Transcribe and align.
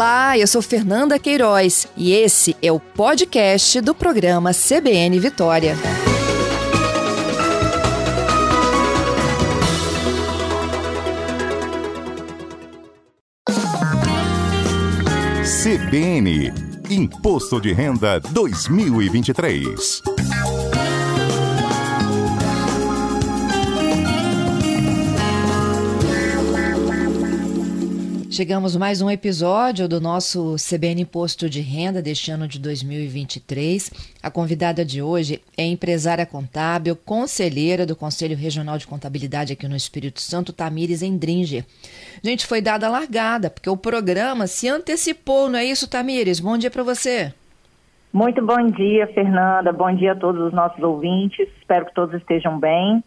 Olá, 0.00 0.38
eu 0.38 0.46
sou 0.46 0.62
Fernanda 0.62 1.18
Queiroz 1.18 1.86
e 1.94 2.14
esse 2.14 2.56
é 2.62 2.72
o 2.72 2.80
podcast 2.80 3.82
do 3.82 3.94
programa 3.94 4.50
CBN 4.54 5.20
Vitória. 5.20 5.76
CBN 15.62 16.50
Imposto 16.88 17.60
de 17.60 17.74
Renda 17.74 18.20
2023. 18.20 20.00
Chegamos 28.32 28.76
mais 28.76 29.02
um 29.02 29.10
episódio 29.10 29.88
do 29.88 30.00
nosso 30.00 30.54
CBN 30.54 31.02
Imposto 31.02 31.50
de 31.50 31.60
Renda 31.60 32.00
deste 32.00 32.30
ano 32.30 32.46
de 32.46 32.60
2023. 32.60 33.90
A 34.22 34.30
convidada 34.30 34.84
de 34.84 35.02
hoje 35.02 35.42
é 35.58 35.64
empresária 35.64 36.24
contábil, 36.24 36.94
conselheira 36.94 37.84
do 37.84 37.96
Conselho 37.96 38.36
Regional 38.36 38.78
de 38.78 38.86
Contabilidade 38.86 39.52
aqui 39.52 39.66
no 39.66 39.74
Espírito 39.74 40.20
Santo, 40.20 40.52
Tamires 40.52 41.02
Endringer. 41.02 41.64
Gente, 42.22 42.46
foi 42.46 42.62
dada 42.62 42.86
a 42.86 42.90
largada, 42.90 43.50
porque 43.50 43.68
o 43.68 43.76
programa 43.76 44.46
se 44.46 44.68
antecipou, 44.68 45.48
não 45.48 45.58
é 45.58 45.64
isso, 45.64 45.90
Tamires? 45.90 46.38
Bom 46.38 46.56
dia 46.56 46.70
para 46.70 46.84
você. 46.84 47.34
Muito 48.12 48.46
bom 48.46 48.64
dia, 48.70 49.08
Fernanda. 49.08 49.72
Bom 49.72 49.92
dia 49.92 50.12
a 50.12 50.16
todos 50.16 50.40
os 50.40 50.52
nossos 50.52 50.80
ouvintes. 50.80 51.48
Espero 51.58 51.86
que 51.86 51.94
todos 51.94 52.14
estejam 52.14 52.60
bem. 52.60 53.02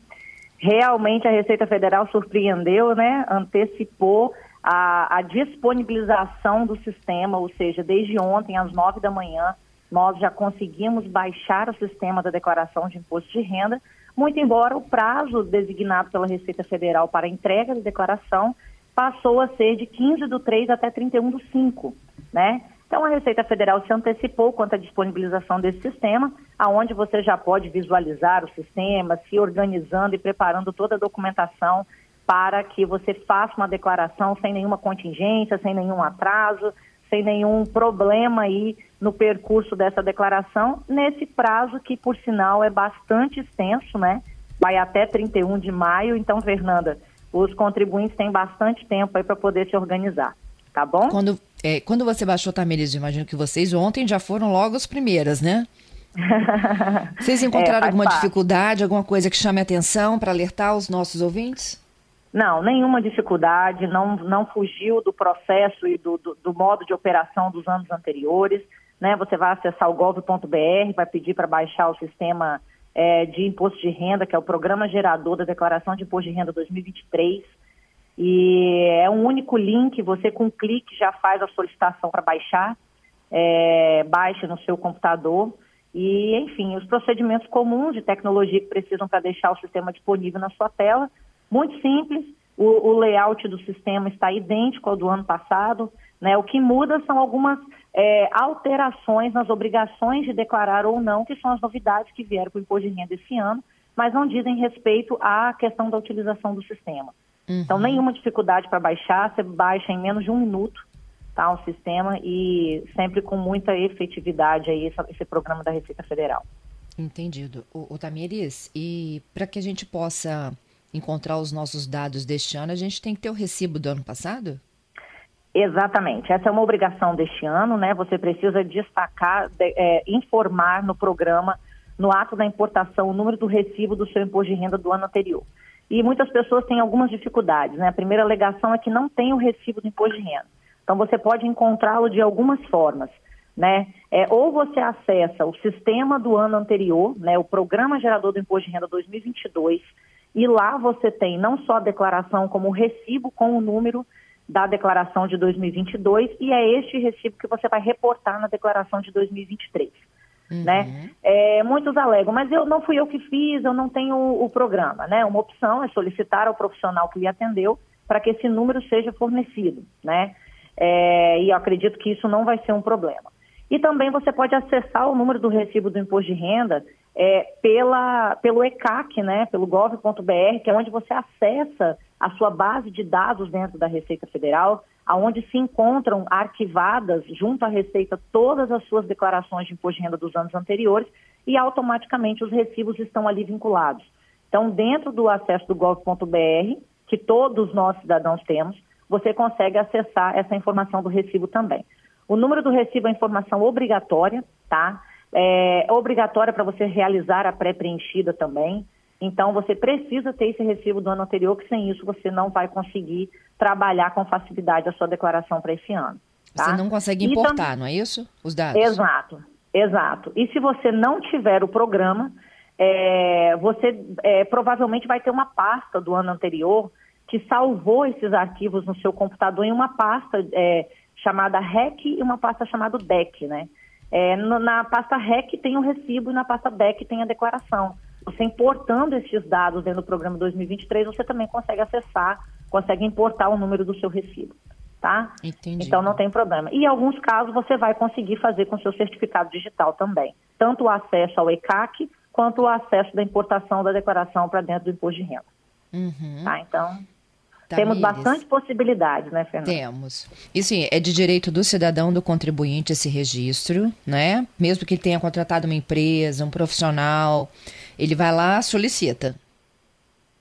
Realmente 0.58 1.26
a 1.26 1.32
Receita 1.32 1.66
Federal 1.66 2.10
surpreendeu, 2.12 2.94
né? 2.94 3.26
Antecipou 3.30 4.34
a, 4.64 5.18
a, 5.18 5.22
disponibilização 5.22 6.66
do 6.66 6.78
sistema, 6.84 7.38
ou 7.38 7.50
seja, 7.50 7.84
desde 7.84 8.20
ontem 8.20 8.58
às 8.58 8.72
nove 8.72 9.02
da 9.02 9.12
manhã, 9.12 9.54
nós 9.92 10.18
já 10.20 10.32
conseguimos 10.32 11.06
baixar 11.06 11.70
o 11.70 11.76
sistema 11.76 12.24
da 12.24 12.32
declaração 12.32 12.88
de 12.88 12.98
imposto 12.98 13.30
de 13.32 13.42
renda, 13.42 13.82
muito 14.16 14.40
embora 14.40 14.78
o 14.78 14.82
prazo 14.82 15.44
designado 15.44 16.10
pela 16.10 16.28
Receita 16.28 16.64
Federal 16.64 17.08
para 17.08 17.28
entrega 17.28 17.76
da 17.76 17.82
declaração 17.82 18.56
passou 18.96 19.42
a 19.42 19.48
ser 19.50 19.76
de 19.76 19.86
15 19.86 20.28
do 20.28 20.40
3 20.40 20.70
até 20.70 20.90
31 20.90 21.32
do 21.32 21.40
5, 21.52 21.94
né? 22.32 22.62
Então 22.86 23.04
a 23.04 23.10
Receita 23.10 23.44
Federal 23.44 23.84
se 23.86 23.92
antecipou 23.92 24.54
quanto 24.54 24.76
à 24.76 24.78
disponibilização 24.78 25.60
desse 25.60 25.82
sistema, 25.82 26.32
aonde 26.60 26.94
você 26.94 27.24
já 27.24 27.36
pode 27.36 27.70
visualizar 27.70 28.46
o 28.46 28.50
sistema, 28.50 29.20
se 29.28 29.40
organizando 29.40 30.14
e 30.14 30.20
preparando 30.20 30.72
toda 30.72 30.94
a 30.94 31.00
documentação 31.00 31.88
para 32.26 32.64
que 32.64 32.86
você 32.86 33.14
faça 33.14 33.54
uma 33.58 33.68
declaração 33.68 34.38
sem 34.42 34.54
nenhuma 34.54 34.78
contingência, 34.78 35.58
sem 35.58 35.74
nenhum 35.74 36.02
atraso, 36.02 36.74
sem 37.10 37.24
nenhum 37.24 37.64
problema 37.66 38.44
aí 38.44 38.78
no 39.00 39.12
percurso 39.12 39.76
dessa 39.76 40.02
declaração, 40.02 40.82
nesse 40.88 41.26
prazo 41.26 41.80
que, 41.80 41.98
por 41.98 42.16
sinal, 42.18 42.64
é 42.64 42.70
bastante 42.70 43.40
extenso, 43.40 43.98
né? 43.98 44.22
Vai 44.60 44.78
até 44.78 45.06
31 45.06 45.60
de 45.60 45.72
maio. 45.72 46.16
Então, 46.16 46.42
Fernanda, 46.42 46.98
os 47.32 47.54
contribuintes 47.54 48.16
têm 48.16 48.32
bastante 48.32 48.86
tempo 48.86 49.18
aí 49.18 49.24
para 49.24 49.36
poder 49.36 49.70
se 49.70 49.76
organizar, 49.76 50.36
tá 50.74 50.86
bom? 50.86 51.10
Quando, 51.10 51.38
é, 51.64 51.82
quando 51.82 52.06
você 52.06 52.26
baixou, 52.26 52.54
Tamires, 52.54 52.96
imagino 52.96 53.26
que 53.26 53.36
vocês 53.36 53.74
ontem 53.74 54.08
já 54.08 54.20
foram 54.20 54.52
logo 54.52 54.76
as 54.76 54.88
primeiras, 54.88 55.42
né? 55.42 55.68
Vocês 57.20 57.42
encontraram 57.42 57.86
é, 57.86 57.90
alguma 57.90 58.04
parte. 58.04 58.22
dificuldade, 58.22 58.84
alguma 58.84 59.04
coisa 59.04 59.32
que 59.32 59.36
chame 59.36 59.60
a 59.60 59.64
atenção 59.64 60.20
para 60.20 60.32
alertar 60.32 60.78
os 60.78 60.88
nossos 60.88 61.22
ouvintes? 61.22 61.83
Não, 62.34 62.64
nenhuma 62.64 63.00
dificuldade, 63.00 63.86
não, 63.86 64.16
não 64.16 64.48
fugiu 64.48 65.04
do 65.04 65.14
processo 65.14 65.86
e 65.86 66.00
do, 66.00 66.18
do, 66.18 66.36
do 66.44 66.52
modo 66.52 66.84
de 66.84 66.92
operação 66.92 67.52
dos 67.52 67.68
anos 67.68 67.90
anteriores. 67.92 68.60
Né? 69.00 69.16
Você 69.18 69.38
vai 69.38 69.54
acessar 69.54 69.88
o 69.88 69.94
gov.br, 69.94 70.94
vai 70.96 71.06
pedir 71.06 71.36
para 71.36 71.46
baixar 71.46 71.90
o 71.90 71.98
sistema 71.98 72.60
é, 72.96 73.28
de 73.28 73.46
imposto 73.46 73.80
de 73.80 73.90
renda, 73.90 74.26
que 74.26 74.36
é 74.36 74.40
o 74.40 74.42
programa 74.42 74.90
gerador 74.90 75.38
da 75.38 75.46
Declaração 75.46 75.96
de 75.96 76.04
Imposto 76.04 76.28
de 76.28 76.36
Renda 76.36 76.52
2023. 76.52 77.44
E 78.18 78.88
é 79.04 79.10
um 79.12 79.26
único 79.26 79.56
link, 79.56 80.02
você 80.02 80.32
com 80.32 80.46
um 80.46 80.52
clique 80.52 80.96
já 80.98 81.12
faz 81.14 81.40
a 81.40 81.48
solicitação 81.50 82.10
para 82.10 82.22
baixar, 82.24 82.76
é, 83.30 84.04
baixa 84.06 84.48
no 84.48 84.58
seu 84.62 84.76
computador. 84.76 85.54
E, 85.94 86.36
enfim, 86.38 86.76
os 86.76 86.86
procedimentos 86.86 87.48
comuns 87.50 87.94
de 87.94 88.02
tecnologia 88.02 88.60
que 88.60 88.66
precisam 88.66 89.08
para 89.08 89.20
deixar 89.20 89.52
o 89.52 89.58
sistema 89.58 89.94
disponível 89.94 90.40
na 90.40 90.50
sua 90.50 90.68
tela 90.70 91.12
muito 91.54 91.80
simples, 91.82 92.26
o, 92.58 92.66
o, 92.90 93.00
layout 93.00 93.48
do 93.48 93.60
sistema 93.60 94.10
está 94.10 94.32
idêntico 94.32 94.90
ao 94.90 94.98
do 94.98 95.08
ano 95.08 95.24
passado. 95.24 95.92
Né? 96.20 96.36
O 96.36 96.44
que 96.44 96.60
muda 96.60 97.00
são 97.06 97.20
algumas 97.20 97.60
é, 97.94 98.28
alterações 98.34 99.32
nas 99.34 99.50
obrigações 99.50 100.26
de 100.26 100.34
declarar 100.34 100.86
ou 100.86 101.00
não, 101.00 101.24
que 101.24 101.36
são 101.36 101.52
as 101.52 101.62
novidades 101.62 102.12
que 102.14 102.24
vieram 102.24 102.50
para 102.50 102.60
o 102.60 102.62
imposto 102.62 102.90
de 102.90 102.96
renda 102.96 103.14
esse 103.14 103.38
ano, 103.38 103.64
mas 103.96 104.14
não 104.14 104.26
dizem 104.26 104.58
respeito 104.58 105.16
à 105.22 105.54
questão 105.54 105.90
da 105.90 105.98
utilização 105.98 106.56
do 106.56 106.64
sistema. 106.64 107.14
Uhum. 107.48 107.62
Então, 107.62 107.80
nenhuma 107.80 108.14
dificuldade 108.14 108.68
para 108.68 108.80
baixar, 108.80 109.34
você 109.34 109.44
baixa 109.44 109.92
em 109.92 110.00
menos 110.00 110.24
de 110.24 110.32
um 110.32 110.38
minuto 110.38 110.82
tá, 111.36 111.52
o 111.52 111.64
sistema 111.66 112.18
e 112.24 112.84
sempre 112.96 113.22
com 113.22 113.36
muita 113.36 113.76
efetividade 113.76 114.70
aí 114.70 114.88
esse, 114.88 114.98
esse 115.10 115.26
programa 115.26 115.64
da 115.64 115.72
Receita 115.72 116.04
Federal. 116.04 116.46
Entendido. 116.98 117.66
O, 117.74 117.94
o 117.94 117.98
Tamires, 117.98 118.70
e 118.76 119.22
para 119.34 119.48
que 119.48 119.58
a 119.58 119.62
gente 119.62 119.86
possa 119.86 120.54
encontrar 120.94 121.38
os 121.38 121.52
nossos 121.52 121.88
dados 121.88 122.26
deste 122.26 122.56
ano, 122.58 122.72
a 122.72 122.76
gente 122.76 123.02
tem 123.02 123.16
que 123.16 123.22
ter 123.22 123.30
o 123.30 123.34
recibo 123.34 123.80
do 123.80 123.90
ano 123.90 124.04
passado? 124.04 124.60
Exatamente. 125.54 126.32
Essa 126.32 126.50
é 126.50 126.52
uma 126.52 126.62
obrigação 126.62 127.16
deste 127.16 127.46
ano, 127.46 127.78
né? 127.78 127.94
Você 127.94 128.18
precisa 128.18 128.64
destacar, 128.64 129.50
de, 129.50 129.74
é, 129.78 130.04
informar 130.08 130.84
no 130.84 130.96
programa, 130.96 131.60
no 131.98 132.12
ato 132.12 132.36
da 132.36 132.46
importação, 132.46 133.10
o 133.10 133.14
número 133.14 133.38
do 133.38 133.46
recibo 133.46 133.96
do 133.96 134.08
seu 134.08 134.24
imposto 134.24 134.54
de 134.54 134.60
renda 134.60 134.78
do 134.78 134.92
ano 134.92 135.06
anterior. 135.06 135.44
E 135.90 136.02
muitas 136.02 136.28
pessoas 136.32 136.66
têm 136.66 136.80
algumas 136.80 137.12
dificuldades, 137.12 137.78
né? 137.78 137.88
A 137.88 137.94
primeira 137.94 138.24
alegação 138.24 138.74
é 138.74 138.80
que 138.80 138.90
não 138.90 139.08
tem 139.08 139.32
o 139.32 139.38
recibo 139.38 139.80
do 139.80 139.88
imposto 139.88 140.18
de 140.18 140.24
renda. 140.24 140.48
Então 140.84 140.98
você 140.98 141.18
pode 141.18 141.46
encontrá-lo 141.46 142.10
de 142.10 142.20
algumas 142.20 142.60
formas, 142.66 143.12
né? 143.56 143.88
É, 144.12 144.26
ou 144.32 144.52
você 144.52 144.80
acessa 144.80 145.46
o 145.46 145.56
sistema 145.58 146.20
do 146.20 146.36
ano 146.36 146.58
anterior, 146.58 147.16
né? 147.20 147.38
O 147.38 147.44
Programa 147.44 148.00
Gerador 148.00 148.34
do 148.34 148.40
Imposto 148.40 148.68
de 148.68 148.74
Renda 148.74 148.88
2022 148.88 149.82
e 150.36 150.48
lá 150.48 150.78
você 150.78 151.12
tem 151.12 151.38
não 151.38 151.58
só 151.60 151.74
a 151.74 151.80
declaração, 151.80 152.48
como 152.48 152.70
o 152.70 152.72
recibo 152.72 153.32
com 153.32 153.58
o 153.58 153.62
número 153.62 154.06
da 154.48 154.68
declaração 154.68 155.28
de 155.28 155.38
2022 155.38 156.30
e 156.40 156.52
é 156.52 156.80
este 156.80 156.98
recibo 156.98 157.38
que 157.38 157.48
você 157.48 157.68
vai 157.70 157.80
reportar 157.80 158.42
na 158.42 158.48
declaração 158.48 159.02
de 159.02 159.12
2023. 159.12 159.90
Uhum. 160.52 160.64
Né? 160.64 161.10
É, 161.24 161.64
muitos 161.64 161.96
alegam, 161.96 162.34
mas 162.34 162.52
eu 162.52 162.66
não 162.66 162.82
fui 162.82 163.00
eu 163.00 163.08
que 163.08 163.20
fiz, 163.20 163.64
eu 163.64 163.74
não 163.74 163.88
tenho 163.90 164.16
o, 164.16 164.46
o 164.46 164.50
programa. 164.50 165.08
Né? 165.08 165.24
Uma 165.24 165.40
opção 165.40 165.84
é 165.84 165.88
solicitar 165.90 166.48
ao 166.48 166.56
profissional 166.56 167.10
que 167.10 167.20
lhe 167.20 167.28
atendeu 167.28 167.80
para 168.08 168.20
que 168.20 168.32
esse 168.32 168.50
número 168.50 168.82
seja 168.90 169.14
fornecido. 169.14 169.84
Né? 170.04 170.36
É, 170.76 171.42
e 171.42 171.50
eu 171.50 171.56
acredito 171.56 171.98
que 172.00 172.12
isso 172.12 172.28
não 172.28 172.44
vai 172.44 172.58
ser 172.66 172.74
um 172.74 172.82
problema. 172.82 173.32
E 173.72 173.80
também 173.80 174.12
você 174.12 174.32
pode 174.32 174.54
acessar 174.54 175.10
o 175.10 175.16
número 175.16 175.40
do 175.40 175.48
recibo 175.48 175.90
do 175.90 175.98
imposto 175.98 176.32
de 176.32 176.40
renda 176.40 176.84
é, 177.16 177.54
pela, 177.62 178.36
pelo 178.38 178.64
ECAC, 178.64 179.22
né, 179.22 179.46
pelo 179.48 179.68
gov.br, 179.68 180.60
que 180.64 180.70
é 180.70 180.74
onde 180.74 180.90
você 180.90 181.14
acessa 181.14 181.98
a 182.20 182.32
sua 182.32 182.50
base 182.50 182.90
de 182.90 183.04
dados 183.04 183.52
dentro 183.52 183.78
da 183.78 183.88
Receita 183.88 184.26
Federal, 184.28 184.84
aonde 185.06 185.46
se 185.50 185.58
encontram 185.58 186.26
arquivadas 186.30 187.24
junto 187.28 187.66
à 187.66 187.68
Receita 187.68 188.20
todas 188.32 188.72
as 188.72 188.84
suas 188.86 189.06
declarações 189.06 189.68
de 189.68 189.74
imposto 189.74 190.00
de 190.00 190.06
renda 190.06 190.18
dos 190.18 190.36
anos 190.36 190.54
anteriores 190.56 191.08
e 191.46 191.58
automaticamente 191.58 192.44
os 192.44 192.52
recibos 192.52 192.98
estão 193.00 193.28
ali 193.28 193.44
vinculados. 193.44 194.04
Então, 194.48 194.70
dentro 194.70 195.12
do 195.12 195.28
acesso 195.28 195.68
do 195.68 195.76
gov.br, 195.76 196.80
que 197.08 197.18
todos 197.18 197.74
nós 197.74 198.00
cidadãos 198.02 198.42
temos, 198.44 198.82
você 199.10 199.34
consegue 199.34 199.78
acessar 199.78 200.38
essa 200.38 200.56
informação 200.56 201.04
do 201.04 201.10
recibo 201.10 201.48
também. 201.48 201.86
O 202.28 202.36
número 202.36 202.64
do 202.64 202.70
recibo 202.70 203.08
é 203.08 203.12
informação 203.12 203.62
obrigatória, 203.62 204.44
tá? 204.70 205.02
É 205.36 205.88
obrigatória 205.90 206.54
para 206.54 206.64
você 206.64 206.86
realizar 206.86 207.46
a 207.46 207.52
pré-preenchida 207.52 208.34
também. 208.34 208.86
Então, 209.20 209.54
você 209.54 209.74
precisa 209.74 210.34
ter 210.34 210.50
esse 210.50 210.62
recibo 210.62 211.00
do 211.00 211.10
ano 211.10 211.24
anterior, 211.24 211.56
que 211.56 211.68
sem 211.70 211.90
isso 211.90 212.06
você 212.06 212.30
não 212.30 212.50
vai 212.50 212.68
conseguir 212.68 213.30
trabalhar 213.58 214.14
com 214.14 214.26
facilidade 214.26 214.90
a 214.90 214.94
sua 214.94 215.08
declaração 215.08 215.62
para 215.62 215.74
esse 215.74 215.94
ano. 215.94 216.20
Tá? 216.54 216.66
Você 216.66 216.78
não 216.78 216.90
consegue 216.90 217.26
importar, 217.26 217.78
não 217.78 217.86
é 217.86 217.94
isso? 217.94 218.28
Os 218.44 218.54
dados? 218.54 218.82
Exato, 218.82 219.42
exato. 219.74 220.32
E 220.36 220.48
se 220.50 220.60
você 220.60 220.92
não 220.92 221.22
tiver 221.22 221.64
o 221.64 221.68
programa, 221.68 222.32
é, 222.78 223.56
você 223.58 223.98
é, 224.24 224.44
provavelmente 224.46 225.08
vai 225.08 225.20
ter 225.20 225.32
uma 225.32 225.46
pasta 225.46 226.02
do 226.02 226.14
ano 226.14 226.32
anterior 226.32 226.92
que 227.28 227.40
salvou 227.48 228.06
esses 228.06 228.34
arquivos 228.34 228.86
no 228.86 228.96
seu 228.98 229.14
computador 229.14 229.66
em 229.66 229.72
uma 229.72 229.96
pasta 229.96 230.46
é, 230.52 230.88
chamada 231.16 231.60
REC 231.60 232.06
e 232.06 232.22
uma 232.22 232.38
pasta 232.38 232.66
chamada 232.66 232.98
DEC, 232.98 233.48
né? 233.48 233.68
É, 234.16 234.36
no, 234.36 234.60
na 234.60 234.84
pasta 234.84 235.18
REC 235.18 235.60
tem 235.60 235.76
o 235.76 235.82
recibo 235.82 236.30
e 236.30 236.34
na 236.36 236.46
pasta 236.46 236.70
DEC 236.70 237.04
tem 237.04 237.24
a 237.24 237.26
declaração. 237.26 237.96
Você 238.24 238.44
importando 238.44 239.16
esses 239.16 239.44
dados 239.50 239.84
dentro 239.84 240.04
do 240.04 240.06
programa 240.06 240.38
2023, 240.38 241.08
você 241.08 241.24
também 241.24 241.48
consegue 241.48 241.82
acessar, 241.82 242.40
consegue 242.70 243.04
importar 243.04 243.50
o 243.50 243.58
número 243.58 243.84
do 243.84 244.00
seu 244.00 244.10
recibo. 244.10 244.56
tá? 245.02 245.34
Entendi. 245.44 245.88
Então 245.88 246.04
não 246.04 246.14
tem 246.14 246.30
problema. 246.30 246.70
E 246.72 246.84
em 246.84 246.86
alguns 246.86 247.18
casos 247.22 247.52
você 247.56 247.76
vai 247.76 247.96
conseguir 247.96 248.36
fazer 248.38 248.68
com 248.68 248.78
seu 248.78 248.94
certificado 248.94 249.50
digital 249.50 249.94
também, 249.94 250.36
tanto 250.60 250.84
o 250.84 250.90
acesso 250.90 251.40
ao 251.40 251.50
ECAC 251.50 252.08
quanto 252.32 252.62
o 252.62 252.68
acesso 252.68 253.16
da 253.16 253.24
importação 253.24 253.84
da 253.84 253.92
declaração 253.92 254.48
para 254.48 254.62
dentro 254.62 254.86
do 254.86 254.92
imposto 254.92 255.20
de 255.20 255.28
renda. 255.28 255.46
Uhum. 255.92 256.44
Tá? 256.44 256.60
Então 256.60 257.00
temos 257.70 258.00
bastante 258.00 258.46
possibilidades, 258.46 259.32
né, 259.32 259.46
Fernanda? 259.46 259.72
Temos. 259.72 260.30
E 260.54 260.62
sim, 260.62 260.88
é 260.92 261.00
de 261.00 261.14
direito 261.14 261.52
do 261.52 261.64
cidadão, 261.64 262.14
do 262.14 262.22
contribuinte 262.22 262.94
esse 262.94 263.10
registro, 263.10 263.92
né? 264.06 264.48
Mesmo 264.60 264.86
que 264.86 264.94
ele 264.94 265.02
tenha 265.02 265.20
contratado 265.20 265.66
uma 265.66 265.76
empresa, 265.76 266.46
um 266.46 266.50
profissional, 266.50 267.50
ele 267.98 268.16
vai 268.16 268.32
lá, 268.32 268.62
solicita. 268.62 269.36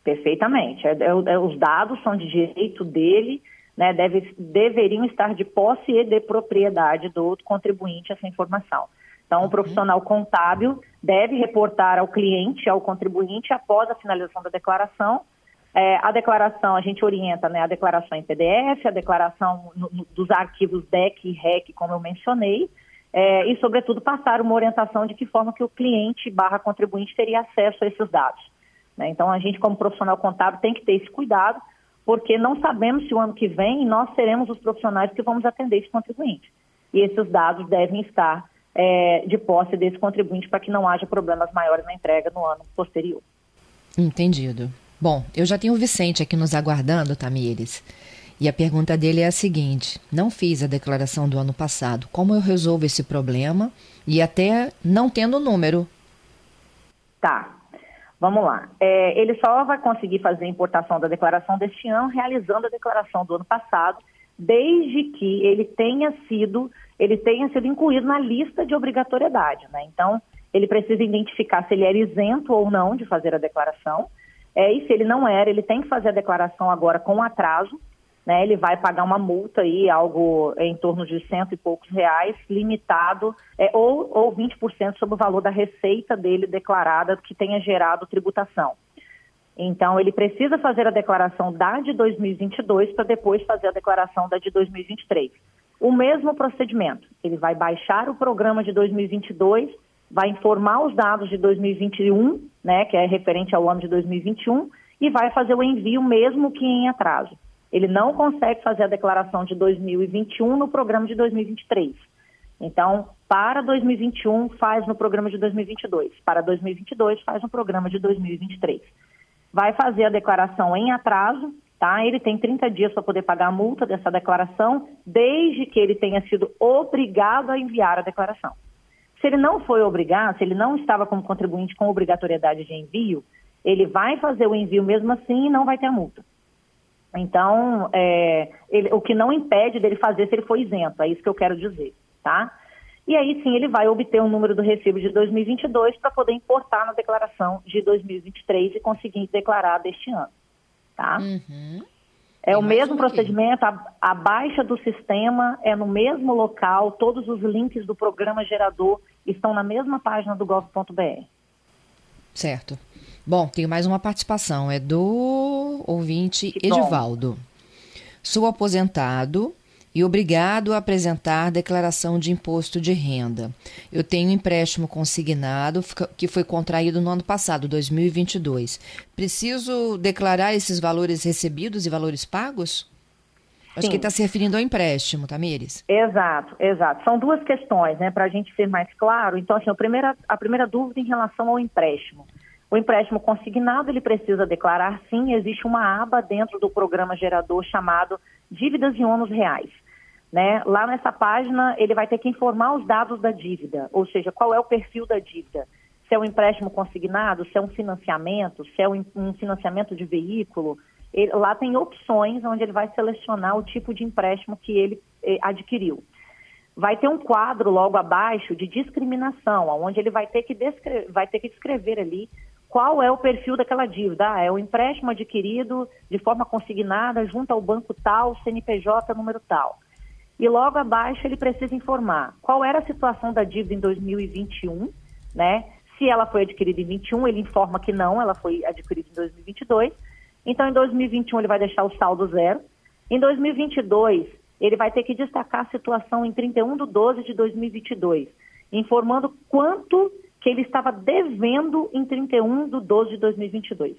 Perfeitamente. 0.04 0.86
É, 0.86 0.92
é, 0.92 1.32
é 1.32 1.38
os 1.38 1.58
dados 1.58 2.02
são 2.02 2.16
de 2.16 2.28
direito 2.28 2.84
dele 2.84 3.40
né, 3.76 3.92
deve, 3.92 4.34
deveriam 4.38 5.04
estar 5.04 5.34
de 5.34 5.44
posse 5.44 5.90
e 5.90 6.04
de 6.04 6.20
propriedade 6.20 7.08
do 7.08 7.36
contribuinte 7.44 8.12
essa 8.12 8.26
informação. 8.26 8.84
Então, 9.26 9.44
o 9.46 9.50
profissional 9.50 10.00
contábil 10.02 10.80
deve 11.02 11.36
reportar 11.36 11.98
ao 11.98 12.06
cliente, 12.06 12.68
ao 12.68 12.80
contribuinte, 12.80 13.52
após 13.52 13.90
a 13.90 13.94
finalização 13.94 14.42
da 14.42 14.50
declaração. 14.50 15.22
É, 15.74 15.96
a 16.02 16.12
declaração, 16.12 16.76
a 16.76 16.80
gente 16.82 17.04
orienta 17.04 17.48
né, 17.48 17.60
a 17.60 17.66
declaração 17.66 18.16
em 18.18 18.22
PDF, 18.22 18.84
a 18.84 18.90
declaração 18.90 19.72
no, 19.74 19.88
no, 19.90 20.06
dos 20.14 20.30
arquivos 20.30 20.84
DEC 20.90 21.24
e 21.24 21.32
REC, 21.32 21.72
como 21.74 21.94
eu 21.94 22.00
mencionei, 22.00 22.68
é, 23.12 23.46
e, 23.50 23.56
sobretudo, 23.58 24.00
passar 24.00 24.40
uma 24.40 24.54
orientação 24.54 25.06
de 25.06 25.14
que 25.14 25.26
forma 25.26 25.52
que 25.52 25.64
o 25.64 25.68
cliente 25.68 26.30
barra 26.30 26.58
contribuinte 26.58 27.14
teria 27.14 27.40
acesso 27.40 27.84
a 27.84 27.86
esses 27.86 28.10
dados. 28.10 28.42
Né? 28.96 29.08
Então, 29.08 29.30
a 29.30 29.38
gente, 29.38 29.58
como 29.58 29.76
profissional 29.76 30.16
contábil, 30.16 30.60
tem 30.60 30.74
que 30.74 30.84
ter 30.84 30.94
esse 30.94 31.10
cuidado, 31.10 31.60
porque 32.04 32.36
não 32.36 32.60
sabemos 32.60 33.06
se 33.06 33.14
o 33.14 33.18
ano 33.18 33.32
que 33.32 33.48
vem 33.48 33.86
nós 33.86 34.14
seremos 34.14 34.48
os 34.50 34.58
profissionais 34.58 35.12
que 35.12 35.22
vamos 35.22 35.44
atender 35.44 35.78
esse 35.78 35.90
contribuinte. 35.90 36.52
E 36.92 37.00
esses 37.00 37.30
dados 37.30 37.66
devem 37.68 38.02
estar 38.02 38.44
é, 38.74 39.24
de 39.26 39.38
posse 39.38 39.76
desse 39.76 39.98
contribuinte 39.98 40.48
para 40.48 40.60
que 40.60 40.70
não 40.70 40.86
haja 40.86 41.06
problemas 41.06 41.50
maiores 41.52 41.84
na 41.84 41.94
entrega 41.94 42.30
no 42.34 42.44
ano 42.44 42.64
posterior. 42.74 43.22
Entendido. 43.96 44.68
Bom, 45.02 45.24
eu 45.36 45.44
já 45.44 45.58
tenho 45.58 45.74
o 45.74 45.76
Vicente 45.76 46.22
aqui 46.22 46.36
nos 46.36 46.54
aguardando, 46.54 47.16
Tamires. 47.16 47.82
E 48.40 48.48
a 48.48 48.52
pergunta 48.52 48.96
dele 48.96 49.20
é 49.20 49.26
a 49.26 49.32
seguinte: 49.32 49.98
não 50.12 50.30
fiz 50.30 50.62
a 50.62 50.68
declaração 50.68 51.28
do 51.28 51.36
ano 51.40 51.52
passado. 51.52 52.06
Como 52.12 52.32
eu 52.32 52.40
resolvo 52.40 52.84
esse 52.84 53.02
problema? 53.02 53.72
E 54.06 54.22
até 54.22 54.70
não 54.84 55.10
tendo 55.10 55.38
o 55.38 55.40
número. 55.40 55.88
Tá. 57.20 57.50
Vamos 58.20 58.44
lá. 58.44 58.68
É, 58.78 59.20
ele 59.20 59.34
só 59.44 59.64
vai 59.64 59.78
conseguir 59.78 60.20
fazer 60.20 60.44
a 60.44 60.48
importação 60.48 61.00
da 61.00 61.08
declaração 61.08 61.58
deste 61.58 61.88
ano 61.88 62.06
realizando 62.06 62.68
a 62.68 62.70
declaração 62.70 63.24
do 63.24 63.34
ano 63.34 63.44
passado, 63.44 63.98
desde 64.38 65.18
que 65.18 65.44
ele 65.44 65.64
tenha 65.64 66.14
sido, 66.28 66.70
ele 66.96 67.16
tenha 67.16 67.48
sido 67.48 67.66
incluído 67.66 68.06
na 68.06 68.20
lista 68.20 68.64
de 68.64 68.72
obrigatoriedade. 68.72 69.66
Né? 69.72 69.84
Então, 69.92 70.22
ele 70.54 70.68
precisa 70.68 71.02
identificar 71.02 71.66
se 71.66 71.74
ele 71.74 71.82
era 71.82 71.98
isento 71.98 72.52
ou 72.52 72.70
não 72.70 72.94
de 72.94 73.04
fazer 73.04 73.34
a 73.34 73.38
declaração. 73.38 74.06
É, 74.54 74.72
e 74.72 74.86
se 74.86 74.92
ele 74.92 75.04
não 75.04 75.26
era, 75.26 75.48
ele 75.48 75.62
tem 75.62 75.80
que 75.80 75.88
fazer 75.88 76.08
a 76.08 76.12
declaração 76.12 76.70
agora 76.70 76.98
com 76.98 77.22
atraso, 77.22 77.80
né, 78.26 78.42
ele 78.44 78.56
vai 78.56 78.76
pagar 78.76 79.02
uma 79.02 79.18
multa 79.18 79.62
aí, 79.62 79.90
algo 79.90 80.54
em 80.58 80.76
torno 80.76 81.04
de 81.04 81.26
cento 81.26 81.52
e 81.54 81.56
poucos 81.56 81.90
reais, 81.90 82.36
limitado, 82.48 83.34
é, 83.58 83.70
ou, 83.72 84.08
ou 84.16 84.32
20% 84.34 84.96
sobre 84.96 85.14
o 85.14 85.18
valor 85.18 85.40
da 85.40 85.50
receita 85.50 86.16
dele 86.16 86.46
declarada 86.46 87.16
que 87.16 87.34
tenha 87.34 87.60
gerado 87.60 88.06
tributação. 88.06 88.74
Então, 89.56 90.00
ele 90.00 90.12
precisa 90.12 90.56
fazer 90.58 90.86
a 90.86 90.90
declaração 90.90 91.52
da 91.52 91.80
de 91.80 91.92
2022 91.92 92.92
para 92.92 93.04
depois 93.04 93.42
fazer 93.44 93.68
a 93.68 93.72
declaração 93.72 94.28
da 94.28 94.38
de 94.38 94.50
2023. 94.50 95.30
O 95.78 95.92
mesmo 95.92 96.34
procedimento, 96.34 97.06
ele 97.22 97.36
vai 97.36 97.54
baixar 97.54 98.08
o 98.08 98.14
programa 98.14 98.62
de 98.62 98.72
2022, 98.72 99.70
vai 100.12 100.28
informar 100.28 100.84
os 100.84 100.94
dados 100.94 101.30
de 101.30 101.38
2021, 101.38 102.48
né, 102.62 102.84
que 102.84 102.96
é 102.96 103.06
referente 103.06 103.54
ao 103.54 103.68
ano 103.68 103.80
de 103.80 103.88
2021, 103.88 104.68
e 105.00 105.08
vai 105.08 105.30
fazer 105.30 105.54
o 105.54 105.62
envio 105.62 106.02
mesmo 106.02 106.52
que 106.52 106.64
em 106.64 106.88
atraso. 106.88 107.36
Ele 107.72 107.88
não 107.88 108.12
consegue 108.12 108.62
fazer 108.62 108.82
a 108.82 108.88
declaração 108.88 109.44
de 109.46 109.54
2021 109.54 110.56
no 110.56 110.68
programa 110.68 111.06
de 111.06 111.14
2023. 111.14 111.96
Então, 112.60 113.08
para 113.26 113.62
2021, 113.62 114.50
faz 114.50 114.86
no 114.86 114.94
programa 114.94 115.30
de 115.30 115.38
2022. 115.38 116.12
Para 116.24 116.42
2022, 116.42 117.20
faz 117.22 117.42
no 117.42 117.48
programa 117.48 117.88
de 117.88 117.98
2023. 117.98 118.82
Vai 119.52 119.72
fazer 119.72 120.04
a 120.04 120.10
declaração 120.10 120.76
em 120.76 120.92
atraso, 120.92 121.52
tá? 121.80 122.04
Ele 122.04 122.20
tem 122.20 122.38
30 122.38 122.70
dias 122.70 122.92
para 122.92 123.02
poder 123.02 123.22
pagar 123.22 123.46
a 123.46 123.52
multa 123.52 123.86
dessa 123.86 124.10
declaração, 124.10 124.86
desde 125.04 125.66
que 125.66 125.80
ele 125.80 125.94
tenha 125.94 126.20
sido 126.28 126.50
obrigado 126.60 127.50
a 127.50 127.58
enviar 127.58 127.98
a 127.98 128.02
declaração. 128.02 128.52
Se 129.22 129.28
ele 129.28 129.36
não 129.36 129.60
foi 129.60 129.80
obrigado, 129.82 130.36
se 130.36 130.42
ele 130.42 130.54
não 130.54 130.76
estava 130.76 131.06
como 131.06 131.22
contribuinte 131.22 131.76
com 131.76 131.88
obrigatoriedade 131.88 132.64
de 132.64 132.74
envio, 132.74 133.24
ele 133.64 133.86
vai 133.86 134.18
fazer 134.18 134.48
o 134.48 134.54
envio 134.54 134.82
mesmo 134.82 135.12
assim 135.12 135.46
e 135.46 135.50
não 135.50 135.64
vai 135.64 135.78
ter 135.78 135.86
a 135.86 135.92
multa. 135.92 136.24
Então, 137.16 137.88
é, 137.92 138.50
ele, 138.68 138.92
o 138.92 139.00
que 139.00 139.14
não 139.14 139.32
impede 139.32 139.78
dele 139.78 139.96
fazer 139.96 140.26
se 140.26 140.34
ele 140.34 140.42
for 140.42 140.58
isento, 140.58 141.00
é 141.02 141.08
isso 141.08 141.22
que 141.22 141.28
eu 141.28 141.34
quero 141.34 141.56
dizer, 141.56 141.94
tá? 142.22 142.50
E 143.06 143.16
aí 143.16 143.40
sim 143.42 143.54
ele 143.54 143.68
vai 143.68 143.86
obter 143.88 144.20
o 144.20 144.28
número 144.28 144.56
do 144.56 144.62
recibo 144.62 144.98
de 144.98 145.10
2022 145.10 145.96
para 145.98 146.10
poder 146.10 146.32
importar 146.32 146.84
na 146.84 146.92
declaração 146.92 147.62
de 147.64 147.80
2023 147.80 148.76
e 148.76 148.80
conseguir 148.80 149.28
declarar 149.30 149.78
deste 149.78 150.10
ano, 150.10 150.30
tá? 150.96 151.18
Uhum. 151.20 151.84
É 152.44 152.56
o 152.56 152.62
mesmo 152.62 152.96
procedimento, 152.96 153.64
a, 153.64 153.92
a, 154.00 154.14
baixa 154.14 154.64
do 154.64 154.76
sistema 154.78 155.60
é 155.62 155.76
no 155.76 155.86
mesmo 155.86 156.34
local, 156.34 156.90
todos 156.90 157.28
os 157.28 157.40
links 157.40 157.86
do 157.86 157.94
programa 157.94 158.44
gerador 158.44 159.00
estão 159.26 159.54
na 159.54 159.62
mesma 159.62 159.98
página 159.98 160.34
do 160.34 160.44
gov.br. 160.44 161.24
Certo. 162.34 162.78
Bom, 163.24 163.46
tem 163.46 163.66
mais 163.66 163.86
uma 163.86 163.98
participação, 163.98 164.70
é 164.70 164.80
do 164.80 165.84
ouvinte 165.86 166.52
Edivaldo. 166.62 167.38
Sou 168.22 168.46
aposentado 168.46 169.54
e 169.94 170.02
obrigado 170.02 170.72
a 170.72 170.78
apresentar 170.78 171.50
declaração 171.50 172.18
de 172.18 172.32
imposto 172.32 172.80
de 172.80 172.92
renda. 172.92 173.52
Eu 173.92 174.02
tenho 174.02 174.30
um 174.30 174.32
empréstimo 174.32 174.88
consignado 174.88 175.84
que 176.16 176.26
foi 176.26 176.42
contraído 176.42 177.00
no 177.00 177.10
ano 177.10 177.22
passado, 177.22 177.68
2022. 177.68 178.80
Preciso 179.14 179.98
declarar 179.98 180.54
esses 180.54 180.80
valores 180.80 181.22
recebidos 181.22 181.84
e 181.84 181.90
valores 181.90 182.24
pagos? 182.24 182.90
Acho 183.76 183.86
Sim. 183.86 183.90
que 183.90 183.96
está 183.96 184.10
se 184.10 184.22
referindo 184.22 184.56
ao 184.56 184.62
empréstimo, 184.62 185.26
Tamires. 185.26 185.82
Exato, 185.88 186.54
exato. 186.58 187.02
São 187.04 187.18
duas 187.18 187.42
questões, 187.42 187.98
né, 187.98 188.10
para 188.10 188.24
a 188.24 188.28
gente 188.28 188.54
ser 188.54 188.68
mais 188.68 188.92
claro. 188.94 189.38
Então, 189.38 189.56
assim, 189.56 189.70
a 189.70 189.74
primeira, 189.74 190.14
a 190.28 190.36
primeira 190.36 190.66
dúvida 190.66 191.00
em 191.00 191.04
relação 191.04 191.48
ao 191.48 191.58
empréstimo. 191.58 192.26
O 192.70 192.76
empréstimo 192.76 193.20
consignado, 193.20 193.90
ele 193.90 194.00
precisa 194.00 194.46
declarar 194.46 195.00
sim, 195.10 195.34
existe 195.34 195.66
uma 195.66 196.02
aba 196.02 196.22
dentro 196.22 196.58
do 196.58 196.70
programa 196.70 197.14
gerador 197.14 197.62
chamado 197.64 198.18
dívidas 198.50 198.94
e 198.96 199.04
ônus 199.04 199.30
reais. 199.30 199.68
Né? 200.32 200.62
Lá 200.64 200.86
nessa 200.86 201.12
página, 201.12 201.74
ele 201.78 201.94
vai 201.94 202.06
ter 202.06 202.16
que 202.16 202.28
informar 202.28 202.74
os 202.74 202.86
dados 202.86 203.20
da 203.20 203.30
dívida, 203.30 203.90
ou 203.92 204.06
seja, 204.06 204.32
qual 204.32 204.54
é 204.54 204.58
o 204.58 204.64
perfil 204.64 205.06
da 205.06 205.18
dívida. 205.18 205.68
Se 206.08 206.14
é 206.14 206.18
um 206.18 206.24
empréstimo 206.24 206.70
consignado, 206.70 207.44
se 207.44 207.58
é 207.58 207.60
um 207.60 207.68
financiamento, 207.68 208.64
se 208.64 208.80
é 208.80 208.88
um 208.88 209.34
financiamento 209.34 209.94
de 209.94 210.06
veículo. 210.06 210.78
Ele, 211.12 211.32
lá 211.32 211.54
tem 211.54 211.76
opções 211.76 212.44
onde 212.44 212.62
ele 212.62 212.72
vai 212.72 212.90
selecionar 212.94 213.56
o 213.56 213.62
tipo 213.62 213.92
de 213.92 214.04
empréstimo 214.04 214.56
que 214.56 214.72
ele 214.72 215.02
eh, 215.22 215.38
adquiriu 215.42 216.02
vai 216.76 216.96
ter 216.96 217.08
um 217.08 217.18
quadro 217.18 217.70
logo 217.70 217.96
abaixo 217.96 218.56
de 218.56 218.66
discriminação, 218.66 219.68
onde 219.82 220.00
ele 220.00 220.10
vai 220.10 220.26
ter 220.26 220.42
que, 220.42 220.56
vai 221.10 221.26
ter 221.26 221.38
que 221.38 221.48
descrever 221.48 222.00
ali 222.00 222.28
qual 222.68 223.02
é 223.02 223.10
o 223.10 223.18
perfil 223.18 223.56
daquela 223.56 223.84
dívida. 223.86 224.32
Ah, 224.32 224.40
é 224.40 224.50
o 224.50 224.58
empréstimo 224.58 225.10
adquirido 225.10 225.88
de 226.10 226.18
forma 226.18 226.44
consignada 226.44 227.26
junto 227.26 227.50
ao 227.50 227.60
banco 227.60 227.94
tal, 227.94 228.36
CNPJ 228.42 229.12
número 229.14 229.40
tal. 229.46 229.78
E 230.38 230.48
logo 230.48 230.78
abaixo 230.78 231.26
ele 231.26 231.36
precisa 231.36 231.74
informar 231.74 232.34
qual 232.40 232.64
era 232.64 232.78
a 232.78 232.86
situação 232.86 233.32
da 233.32 233.44
dívida 233.44 233.74
em 233.74 233.80
2021, 233.80 234.90
né? 235.34 235.64
Se 235.98 236.08
ela 236.08 236.26
foi 236.26 236.42
adquirida 236.42 236.80
em 236.80 236.86
21, 236.86 237.28
ele 237.28 237.40
informa 237.40 237.78
que 237.78 237.92
não, 237.92 238.20
ela 238.20 238.34
foi 238.34 238.64
adquirida 238.64 239.08
em 239.10 239.14
2022. 239.14 239.92
Então, 240.44 240.68
em 240.68 240.72
2021, 240.72 241.38
ele 241.38 241.48
vai 241.48 241.58
deixar 241.58 241.84
o 241.84 241.96
saldo 241.96 242.26
zero. 242.28 242.60
Em 243.10 243.18
2022, 243.18 244.26
ele 244.60 244.76
vai 244.76 244.90
ter 244.90 245.02
que 245.02 245.14
destacar 245.14 245.66
a 245.66 245.70
situação 245.70 246.24
em 246.24 246.32
31 246.32 246.76
de 246.76 246.86
12 246.92 247.24
de 247.24 247.34
2022, 247.34 248.28
informando 248.72 249.34
quanto 249.48 250.10
que 250.40 250.48
ele 250.48 250.62
estava 250.62 250.90
devendo 250.90 251.90
em 251.92 252.04
31 252.04 252.68
de 252.68 252.80
12 252.80 253.10
de 253.10 253.16
2022. 253.18 253.96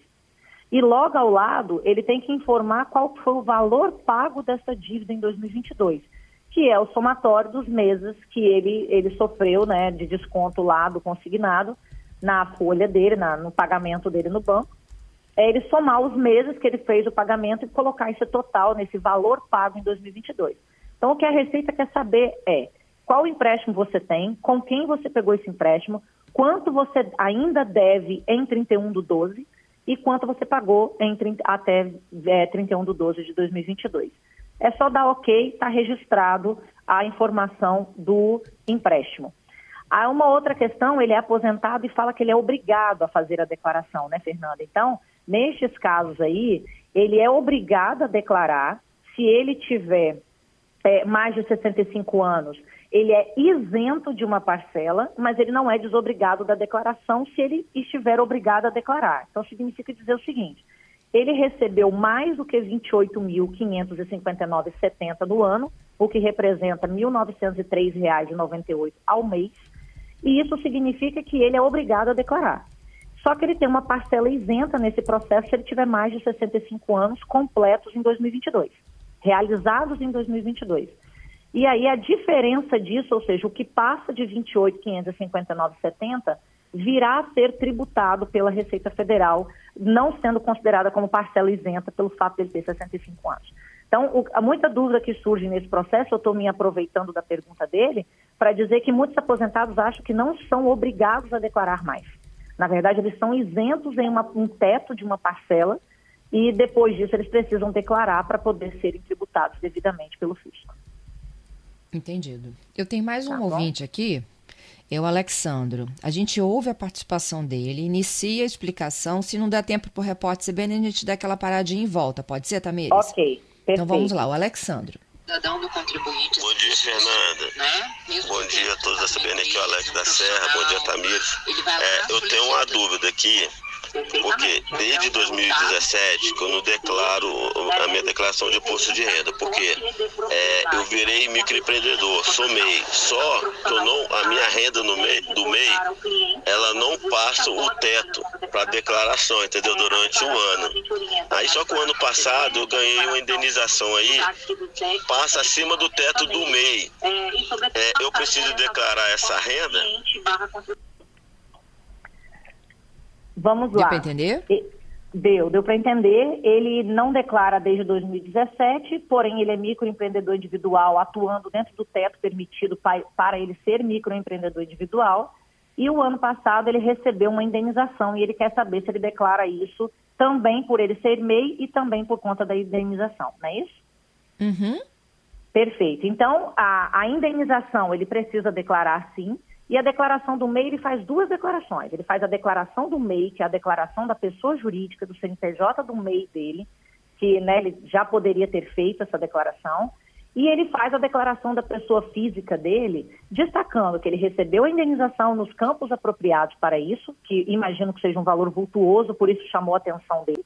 E 0.71 0.81
logo 0.81 1.17
ao 1.17 1.29
lado, 1.29 1.81
ele 1.85 2.01
tem 2.01 2.19
que 2.19 2.31
informar 2.31 2.85
qual 2.85 3.13
foi 3.23 3.33
o 3.33 3.43
valor 3.43 3.91
pago 4.05 4.41
dessa 4.41 4.75
dívida 4.75 5.13
em 5.13 5.19
2022, 5.19 6.01
que 6.49 6.69
é 6.69 6.79
o 6.79 6.87
somatório 6.87 7.51
dos 7.51 7.67
meses 7.67 8.15
que 8.31 8.39
ele, 8.39 8.87
ele 8.89 9.15
sofreu 9.15 9.65
né, 9.65 9.91
de 9.91 10.07
desconto 10.07 10.63
lá 10.63 10.89
do 10.89 10.99
consignado 10.99 11.77
na 12.21 12.45
folha 12.57 12.87
dele, 12.87 13.15
na, 13.15 13.37
no 13.37 13.51
pagamento 13.51 14.09
dele 14.09 14.29
no 14.29 14.41
banco. 14.41 14.75
É 15.35 15.49
ele 15.49 15.61
somar 15.69 15.99
os 16.01 16.15
meses 16.15 16.57
que 16.59 16.67
ele 16.67 16.77
fez 16.79 17.07
o 17.07 17.11
pagamento 17.11 17.65
e 17.65 17.69
colocar 17.69 18.11
esse 18.11 18.25
total 18.27 18.75
nesse 18.75 18.97
valor 18.97 19.41
pago 19.49 19.79
em 19.79 19.83
2022. 19.83 20.55
Então, 20.97 21.11
o 21.11 21.15
que 21.15 21.25
a 21.25 21.31
Receita 21.31 21.73
quer 21.73 21.89
saber 21.91 22.31
é 22.47 22.69
qual 23.05 23.27
empréstimo 23.27 23.73
você 23.73 23.99
tem, 23.99 24.35
com 24.41 24.61
quem 24.61 24.85
você 24.85 25.09
pegou 25.09 25.33
esse 25.33 25.49
empréstimo, 25.49 26.01
quanto 26.31 26.71
você 26.71 27.05
ainda 27.17 27.63
deve 27.63 28.23
em 28.27 28.45
31 28.45 28.91
do 28.91 29.01
12 29.01 29.45
e 29.85 29.97
quanto 29.97 30.25
você 30.25 30.45
pagou 30.45 30.95
em, 30.99 31.17
até 31.43 31.91
é, 32.25 32.45
31 32.47 32.85
do 32.85 32.93
12 32.93 33.23
de 33.25 33.33
2022. 33.33 34.11
É 34.59 34.71
só 34.71 34.89
dar 34.89 35.07
ok, 35.07 35.49
está 35.49 35.67
registrado 35.67 36.57
a 36.87 37.03
informação 37.05 37.89
do 37.97 38.41
empréstimo. 38.67 39.33
Há 39.89 40.09
uma 40.09 40.29
outra 40.29 40.55
questão, 40.55 41.01
ele 41.01 41.13
é 41.13 41.17
aposentado 41.17 41.85
e 41.85 41.89
fala 41.89 42.13
que 42.13 42.23
ele 42.23 42.31
é 42.31 42.35
obrigado 42.35 43.03
a 43.03 43.07
fazer 43.07 43.41
a 43.41 43.45
declaração, 43.45 44.07
né, 44.09 44.19
Fernanda? 44.19 44.63
Então, 44.63 44.99
nestes 45.27 45.77
casos 45.77 46.19
aí, 46.21 46.63
ele 46.93 47.19
é 47.19 47.29
obrigado 47.29 48.03
a 48.03 48.07
declarar 48.07 48.81
se 49.15 49.23
ele 49.23 49.55
tiver 49.55 50.17
é, 50.83 51.05
mais 51.05 51.33
de 51.35 51.47
65 51.47 52.21
anos 52.21 52.57
ele 52.93 53.11
é 53.11 53.33
isento 53.35 54.13
de 54.13 54.23
uma 54.23 54.39
parcela, 54.39 55.11
mas 55.17 55.37
ele 55.39 55.51
não 55.51 55.69
é 55.69 55.77
desobrigado 55.79 56.45
da 56.45 56.53
declaração 56.53 57.25
se 57.25 57.41
ele 57.41 57.65
estiver 57.73 58.19
obrigado 58.19 58.67
a 58.67 58.69
declarar. 58.69 59.25
Então, 59.31 59.43
significa 59.45 59.91
dizer 59.91 60.13
o 60.13 60.21
seguinte: 60.21 60.63
ele 61.11 61.31
recebeu 61.31 61.89
mais 61.89 62.37
do 62.37 62.45
que 62.45 62.59
R$ 62.59 62.69
28.559,70 62.69 65.27
no 65.27 65.41
ano, 65.41 65.71
o 65.97 66.07
que 66.07 66.19
representa 66.19 66.85
R$ 66.85 66.93
1.903,98 66.93 68.93
ao 69.07 69.23
mês, 69.23 69.51
e 70.23 70.39
isso 70.39 70.55
significa 70.61 71.23
que 71.23 71.41
ele 71.41 71.57
é 71.57 71.61
obrigado 71.61 72.09
a 72.09 72.13
declarar. 72.13 72.67
Só 73.23 73.33
que 73.35 73.45
ele 73.45 73.55
tem 73.55 73.67
uma 73.67 73.81
parcela 73.81 74.29
isenta 74.29 74.77
nesse 74.77 75.01
processo 75.01 75.49
se 75.49 75.55
ele 75.55 75.63
tiver 75.63 75.85
mais 75.85 76.11
de 76.11 76.21
65 76.21 76.93
anos 76.95 77.23
completos 77.23 77.95
em 77.95 78.01
2022, 78.01 78.69
realizados 79.21 80.01
em 80.01 80.11
2022. 80.11 80.89
E 81.53 81.65
aí 81.65 81.87
a 81.87 81.95
diferença 81.95 82.77
disso, 82.77 83.15
ou 83.15 83.21
seja, 83.21 83.47
o 83.47 83.49
que 83.49 83.63
passa 83.63 84.13
de 84.13 84.23
28.559,70 84.23 86.35
virá 86.73 87.19
a 87.19 87.29
ser 87.33 87.55
tributado 87.57 88.25
pela 88.25 88.49
Receita 88.49 88.89
Federal, 88.89 89.47
não 89.79 90.17
sendo 90.19 90.41
considerada 90.41 90.91
como 90.91 91.07
parcela 91.07 91.51
isenta 91.51 91.91
pelo 91.91 92.09
fato 92.09 92.37
de 92.37 92.41
ele 92.41 92.49
ter 92.49 92.63
65 92.63 93.29
anos. 93.29 93.53
Então, 93.87 94.07
o, 94.07 94.25
há 94.33 94.41
muita 94.41 94.67
dúvida 94.67 94.99
que 94.99 95.13
surge 95.15 95.47
nesse 95.47 95.67
processo, 95.67 96.13
eu 96.13 96.17
estou 96.17 96.33
me 96.33 96.47
aproveitando 96.47 97.13
da 97.13 97.21
pergunta 97.21 97.67
dele, 97.67 98.07
para 98.39 98.51
dizer 98.51 98.81
que 98.81 98.91
muitos 98.91 99.15
aposentados 99.15 99.77
acham 99.77 100.03
que 100.03 100.13
não 100.13 100.35
são 100.49 100.67
obrigados 100.67 101.31
a 101.31 101.37
declarar 101.37 101.83
mais. 101.83 102.22
Na 102.57 102.67
verdade, 102.67 102.99
eles 102.99 103.17
são 103.17 103.33
isentos 103.33 103.97
em 103.97 104.07
uma, 104.07 104.21
um 104.35 104.47
teto 104.47 104.95
de 104.95 105.03
uma 105.03 105.17
parcela 105.17 105.79
e 106.31 106.51
depois 106.51 106.95
disso 106.95 107.15
eles 107.15 107.27
precisam 107.27 107.71
declarar 107.71 108.27
para 108.27 108.37
poder 108.37 108.77
serem 108.79 109.01
tributados 109.01 109.59
devidamente 109.59 110.17
pelo 110.17 110.35
fisco. 110.35 110.73
Entendido. 111.91 112.55
Eu 112.75 112.85
tenho 112.85 113.03
mais 113.03 113.27
um 113.27 113.37
tá 113.37 113.39
ouvinte 113.39 113.83
aqui, 113.83 114.23
é 114.89 114.99
o 114.99 115.05
Alexandro. 115.05 115.87
A 116.01 116.09
gente 116.09 116.41
ouve 116.41 116.69
a 116.69 116.73
participação 116.73 117.45
dele, 117.45 117.81
inicia 117.81 118.43
a 118.43 118.45
explicação. 118.45 119.21
Se 119.21 119.37
não 119.37 119.47
der 119.49 119.63
tempo 119.63 119.89
para 119.89 120.01
o 120.01 120.03
repórter 120.03 120.53
CBN, 120.53 120.75
a 120.75 120.81
gente 120.81 121.05
dá 121.05 121.13
aquela 121.13 121.37
paradinha 121.37 121.83
em 121.83 121.87
volta. 121.87 122.23
Pode 122.23 122.47
ser, 122.47 122.61
Tamires? 122.61 122.91
Ok, 122.91 123.13
perfeito. 123.15 123.43
Então 123.67 123.85
vamos 123.85 124.11
lá, 124.11 124.27
o 124.27 124.33
Alexandro. 124.33 124.99
Bom 126.41 126.53
dia, 126.53 126.75
Fernanda. 126.75 127.51
Né? 127.55 128.21
Bom 128.27 128.47
dia 128.47 128.73
a 128.73 128.75
todos 128.77 128.99
da 128.99 129.19
CBN, 129.19 129.41
aqui 129.41 129.55
é 129.55 129.59
o 129.59 129.63
Alex 129.63 129.91
da 129.91 130.05
Serra. 130.05 130.47
Bom 130.53 130.67
dia, 130.67 130.79
Tamires. 130.81 131.37
Desde 135.03 135.09
2017 135.09 136.33
que 136.33 136.43
eu 136.43 136.49
não 136.49 136.61
declaro 136.61 137.27
a 137.83 137.87
minha 137.87 138.03
declaração 138.03 138.49
de 138.49 138.57
imposto 138.57 138.93
de 138.93 139.03
renda, 139.03 139.33
porque 139.33 139.75
é, 140.29 140.75
eu 140.75 140.83
virei 140.85 141.27
microempreendedor, 141.29 142.23
sou 142.25 142.47
MEI, 142.47 142.83
só 142.89 143.39
que 143.39 143.73
eu 143.73 143.83
não, 143.83 144.17
a 144.17 144.27
minha 144.27 144.47
renda 144.49 144.83
no 144.83 144.95
MEI, 144.97 145.21
do 145.21 145.47
MEI, 145.47 145.69
ela 146.45 146.73
não 146.75 146.97
passa 147.09 147.49
o 147.49 147.69
teto 147.75 148.23
para 148.51 148.65
declaração, 148.65 149.43
entendeu? 149.43 149.75
Durante 149.75 150.23
o 150.23 150.29
ano. 150.29 150.69
Aí 151.31 151.49
só 151.49 151.65
que 151.65 151.73
o 151.73 151.81
ano 151.81 151.97
passado 151.97 152.59
eu 152.59 152.67
ganhei 152.67 153.05
uma 153.07 153.19
indenização 153.19 153.93
aí, 153.95 154.21
passa 155.07 155.41
acima 155.41 155.75
do 155.75 155.89
teto 155.89 156.25
do 156.27 156.47
MEI. 156.47 156.91
É, 157.73 157.93
eu 158.03 158.11
preciso 158.11 158.53
declarar 158.53 159.09
essa 159.09 159.37
renda? 159.39 159.79
Vamos 163.35 163.73
lá. 163.73 163.79
Deu 163.79 163.87
para 163.87 163.97
entender? 163.97 164.45
Deu, 165.13 165.49
deu 165.49 165.61
para 165.61 165.75
entender. 165.75 166.39
Ele 166.43 166.81
não 166.83 167.13
declara 167.13 167.59
desde 167.59 167.83
2017, 167.83 168.99
porém 169.07 169.41
ele 169.41 169.51
é 169.51 169.57
microempreendedor 169.57 170.35
individual, 170.35 170.97
atuando 170.97 171.51
dentro 171.51 171.75
do 171.75 171.85
teto 171.85 172.17
permitido 172.19 172.77
para 173.15 173.37
ele 173.37 173.55
ser 173.63 173.83
microempreendedor 173.83 174.63
individual. 174.63 175.35
E 175.77 175.89
o 175.89 176.01
ano 176.01 176.17
passado 176.17 176.67
ele 176.67 176.79
recebeu 176.79 177.29
uma 177.29 177.43
indenização 177.43 178.17
e 178.17 178.23
ele 178.23 178.33
quer 178.33 178.53
saber 178.53 178.81
se 178.81 178.89
ele 178.89 178.99
declara 178.99 179.45
isso 179.45 179.91
também 180.17 180.63
por 180.63 180.79
ele 180.79 180.95
ser 180.95 181.17
MEI 181.17 181.57
e 181.59 181.67
também 181.67 182.05
por 182.05 182.19
conta 182.19 182.45
da 182.45 182.55
indenização, 182.55 183.31
não 183.41 183.49
é 183.49 183.59
isso? 183.59 183.83
Uhum. 184.39 184.79
Perfeito. 185.51 186.07
Então, 186.07 186.53
a, 186.57 186.99
a 186.99 187.07
indenização 187.07 187.93
ele 187.93 188.05
precisa 188.05 188.51
declarar 188.51 189.11
sim. 189.15 189.37
E 189.73 189.77
a 189.77 189.81
declaração 189.81 190.37
do 190.37 190.47
MEI, 190.47 190.67
ele 190.67 190.77
faz 190.77 191.03
duas 191.03 191.27
declarações. 191.27 191.91
Ele 191.91 192.03
faz 192.03 192.21
a 192.21 192.27
declaração 192.27 192.87
do 192.87 192.99
MEI, 192.99 193.31
que 193.31 193.41
é 193.41 193.45
a 193.47 193.49
declaração 193.49 194.05
da 194.05 194.13
pessoa 194.13 194.55
jurídica 194.55 195.03
do 195.03 195.15
CNPJ 195.15 195.81
do 195.81 195.95
MEI 195.95 196.29
dele, 196.31 196.67
que 197.17 197.41
né, 197.41 197.57
ele 197.57 197.79
já 197.85 198.05
poderia 198.05 198.47
ter 198.47 198.71
feito 198.75 199.01
essa 199.01 199.17
declaração. 199.17 199.89
E 200.35 200.47
ele 200.47 200.69
faz 200.69 200.93
a 200.93 200.99
declaração 200.99 201.55
da 201.55 201.63
pessoa 201.63 202.03
física 202.13 202.55
dele, 202.55 203.09
destacando 203.31 203.99
que 203.99 204.07
ele 204.07 204.15
recebeu 204.15 204.63
a 204.63 204.69
indenização 204.69 205.35
nos 205.35 205.51
campos 205.53 205.91
apropriados 205.91 206.55
para 206.61 206.77
isso, 206.77 207.15
que 207.23 207.43
imagino 207.47 207.93
que 207.93 208.01
seja 208.01 208.19
um 208.19 208.23
valor 208.23 208.51
vultuoso, 208.51 209.15
por 209.15 209.27
isso 209.27 209.41
chamou 209.49 209.73
a 209.73 209.79
atenção 209.79 210.23
dele, 210.23 210.45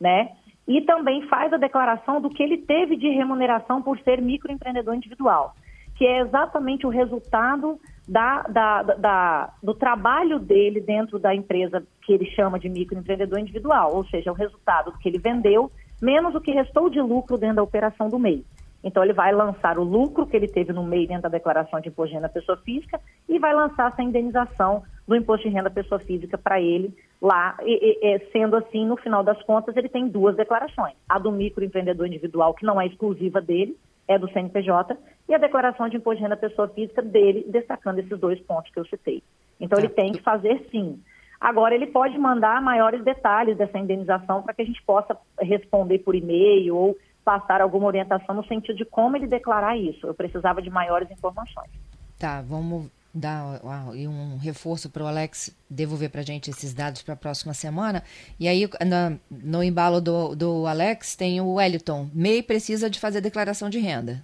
né? 0.00 0.32
E 0.66 0.80
também 0.80 1.22
faz 1.28 1.52
a 1.52 1.58
declaração 1.58 2.20
do 2.20 2.28
que 2.28 2.42
ele 2.42 2.58
teve 2.58 2.96
de 2.96 3.08
remuneração 3.10 3.80
por 3.80 4.00
ser 4.00 4.20
microempreendedor 4.20 4.96
individual, 4.96 5.54
que 5.94 6.04
é 6.04 6.22
exatamente 6.22 6.84
o 6.84 6.90
resultado 6.90 7.78
da, 8.06 8.42
da, 8.42 8.82
da, 8.82 9.54
do 9.62 9.74
trabalho 9.74 10.38
dele 10.38 10.80
dentro 10.80 11.18
da 11.18 11.34
empresa 11.34 11.82
que 12.02 12.12
ele 12.12 12.26
chama 12.26 12.58
de 12.58 12.68
microempreendedor 12.68 13.38
individual, 13.38 13.94
ou 13.94 14.04
seja, 14.06 14.30
o 14.30 14.34
resultado 14.34 14.92
do 14.92 14.98
que 14.98 15.08
ele 15.08 15.18
vendeu, 15.18 15.70
menos 16.00 16.34
o 16.34 16.40
que 16.40 16.52
restou 16.52 16.90
de 16.90 17.00
lucro 17.00 17.38
dentro 17.38 17.56
da 17.56 17.62
operação 17.62 18.08
do 18.08 18.18
MEI. 18.18 18.44
Então, 18.84 19.02
ele 19.02 19.14
vai 19.14 19.32
lançar 19.32 19.78
o 19.78 19.82
lucro 19.82 20.26
que 20.26 20.36
ele 20.36 20.46
teve 20.46 20.70
no 20.70 20.84
MEI 20.84 21.06
dentro 21.06 21.22
da 21.22 21.28
declaração 21.30 21.80
de 21.80 21.88
imposto 21.88 22.10
de 22.10 22.16
renda 22.16 22.28
pessoa 22.28 22.58
física 22.58 23.00
e 23.26 23.38
vai 23.38 23.54
lançar 23.54 23.90
essa 23.90 24.02
indenização 24.02 24.82
do 25.08 25.16
imposto 25.16 25.48
de 25.48 25.54
renda 25.54 25.70
pessoa 25.70 25.98
física 25.98 26.36
para 26.36 26.60
ele 26.60 26.94
lá. 27.22 27.56
E, 27.62 27.98
e, 28.02 28.18
sendo 28.30 28.56
assim, 28.56 28.84
no 28.84 28.98
final 28.98 29.24
das 29.24 29.42
contas, 29.44 29.74
ele 29.74 29.88
tem 29.88 30.06
duas 30.06 30.36
declarações. 30.36 30.94
A 31.08 31.18
do 31.18 31.32
microempreendedor 31.32 32.06
individual, 32.06 32.52
que 32.52 32.66
não 32.66 32.78
é 32.78 32.86
exclusiva 32.86 33.40
dele, 33.40 33.74
é 34.06 34.18
do 34.18 34.30
CNPJ, 34.30 34.96
e 35.28 35.34
a 35.34 35.38
declaração 35.38 35.88
de 35.88 35.96
imposto 35.96 36.18
de 36.18 36.22
renda 36.22 36.36
pessoa 36.36 36.68
física 36.68 37.02
dele, 37.02 37.46
destacando 37.48 37.98
esses 37.98 38.18
dois 38.18 38.40
pontos 38.40 38.70
que 38.72 38.78
eu 38.78 38.84
citei. 38.86 39.22
Então, 39.60 39.78
ele 39.78 39.88
tem 39.88 40.12
que 40.12 40.22
fazer 40.22 40.66
sim. 40.70 41.00
Agora, 41.40 41.74
ele 41.74 41.86
pode 41.86 42.18
mandar 42.18 42.60
maiores 42.62 43.02
detalhes 43.04 43.56
dessa 43.56 43.78
indenização 43.78 44.42
para 44.42 44.54
que 44.54 44.62
a 44.62 44.64
gente 44.64 44.82
possa 44.82 45.16
responder 45.40 45.98
por 46.00 46.14
e-mail 46.14 46.76
ou 46.76 46.96
passar 47.24 47.60
alguma 47.60 47.86
orientação 47.86 48.34
no 48.34 48.44
sentido 48.46 48.76
de 48.76 48.84
como 48.84 49.16
ele 49.16 49.26
declarar 49.26 49.76
isso. 49.76 50.06
Eu 50.06 50.14
precisava 50.14 50.60
de 50.60 50.70
maiores 50.70 51.10
informações. 51.10 51.70
Tá, 52.18 52.42
vamos 52.42 52.90
dar 53.14 53.60
um 53.64 54.36
reforço 54.38 54.90
para 54.90 55.04
o 55.04 55.06
Alex 55.06 55.56
devolver 55.70 56.10
para 56.10 56.20
a 56.20 56.24
gente 56.24 56.50
esses 56.50 56.74
dados 56.74 57.02
para 57.02 57.14
a 57.14 57.16
próxima 57.16 57.54
semana. 57.54 58.02
E 58.40 58.48
aí, 58.48 58.66
no, 58.66 59.20
no 59.30 59.62
embalo 59.62 60.00
do, 60.00 60.34
do 60.34 60.66
Alex, 60.66 61.14
tem 61.14 61.40
o 61.40 61.54
Wellington. 61.54 62.08
MEI 62.12 62.42
precisa 62.42 62.90
de 62.90 62.98
fazer 62.98 63.20
declaração 63.20 63.70
de 63.70 63.78
renda. 63.78 64.22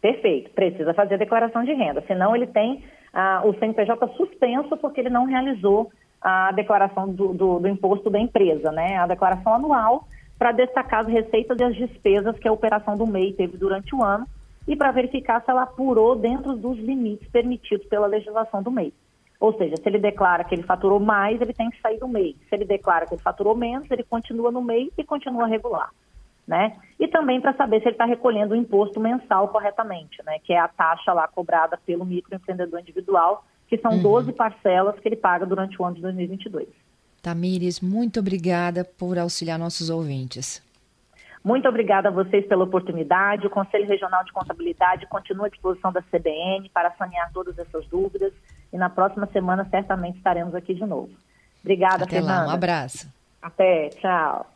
Perfeito, 0.00 0.50
precisa 0.52 0.94
fazer 0.94 1.18
declaração 1.18 1.62
de 1.62 1.74
renda. 1.74 2.02
Senão, 2.06 2.34
ele 2.34 2.46
tem 2.46 2.82
ah, 3.12 3.42
o 3.44 3.52
CNPJ 3.58 4.08
suspenso 4.16 4.76
porque 4.78 5.00
ele 5.00 5.10
não 5.10 5.26
realizou 5.26 5.92
a 6.22 6.52
declaração 6.52 7.08
do, 7.08 7.34
do, 7.34 7.58
do 7.60 7.68
imposto 7.68 8.08
da 8.08 8.18
empresa, 8.18 8.72
né? 8.72 8.96
A 8.96 9.06
declaração 9.06 9.54
anual 9.54 10.06
para 10.38 10.52
destacar 10.52 11.00
as 11.00 11.08
receitas 11.08 11.58
e 11.60 11.64
as 11.64 11.76
despesas 11.76 12.38
que 12.38 12.48
a 12.48 12.52
operação 12.52 12.96
do 12.96 13.06
MEI 13.06 13.34
teve 13.34 13.58
durante 13.58 13.94
o 13.94 14.02
ano 14.02 14.26
e 14.70 14.76
para 14.76 14.92
verificar 14.92 15.42
se 15.44 15.50
ela 15.50 15.64
apurou 15.64 16.14
dentro 16.14 16.54
dos 16.54 16.78
limites 16.78 17.28
permitidos 17.28 17.84
pela 17.88 18.06
legislação 18.06 18.62
do 18.62 18.70
MEI. 18.70 18.94
Ou 19.40 19.52
seja, 19.58 19.74
se 19.76 19.82
ele 19.88 19.98
declara 19.98 20.44
que 20.44 20.54
ele 20.54 20.62
faturou 20.62 21.00
mais, 21.00 21.40
ele 21.40 21.52
tem 21.52 21.68
que 21.70 21.80
sair 21.80 21.98
do 21.98 22.06
MEI. 22.06 22.36
Se 22.48 22.54
ele 22.54 22.64
declara 22.64 23.04
que 23.04 23.14
ele 23.14 23.20
faturou 23.20 23.56
menos, 23.56 23.90
ele 23.90 24.04
continua 24.04 24.52
no 24.52 24.62
MEI 24.62 24.92
e 24.96 25.02
continua 25.02 25.48
regular. 25.48 25.90
Né? 26.46 26.76
E 27.00 27.08
também 27.08 27.40
para 27.40 27.52
saber 27.54 27.80
se 27.80 27.86
ele 27.86 27.94
está 27.94 28.04
recolhendo 28.04 28.54
o 28.54 28.56
imposto 28.56 29.00
mensal 29.00 29.48
corretamente, 29.48 30.22
né? 30.24 30.38
que 30.38 30.52
é 30.52 30.60
a 30.60 30.68
taxa 30.68 31.12
lá 31.12 31.26
cobrada 31.26 31.76
pelo 31.84 32.04
microempreendedor 32.04 32.78
individual, 32.78 33.44
que 33.66 33.76
são 33.76 33.90
uhum. 33.92 34.02
12 34.02 34.32
parcelas 34.34 35.00
que 35.00 35.08
ele 35.08 35.16
paga 35.16 35.44
durante 35.44 35.82
o 35.82 35.84
ano 35.84 35.96
de 35.96 36.02
2022. 36.02 36.68
Tamires, 37.20 37.80
muito 37.80 38.20
obrigada 38.20 38.84
por 38.84 39.18
auxiliar 39.18 39.58
nossos 39.58 39.90
ouvintes. 39.90 40.62
Muito 41.42 41.68
obrigada 41.68 42.08
a 42.08 42.12
vocês 42.12 42.46
pela 42.46 42.64
oportunidade. 42.64 43.46
O 43.46 43.50
Conselho 43.50 43.88
Regional 43.88 44.24
de 44.24 44.32
Contabilidade 44.32 45.06
continua 45.06 45.46
à 45.46 45.50
disposição 45.50 45.90
da 45.92 46.02
CBN 46.02 46.68
para 46.68 46.90
sanear 46.92 47.30
todas 47.32 47.58
essas 47.58 47.86
dúvidas 47.86 48.32
e 48.72 48.76
na 48.76 48.90
próxima 48.90 49.26
semana 49.26 49.66
certamente 49.70 50.18
estaremos 50.18 50.54
aqui 50.54 50.74
de 50.74 50.84
novo. 50.84 51.10
Obrigada, 51.62 52.04
Até 52.04 52.16
Fernanda. 52.16 52.46
Lá, 52.46 52.48
um 52.48 52.54
abraço. 52.54 53.12
Até, 53.40 53.88
tchau. 53.90 54.50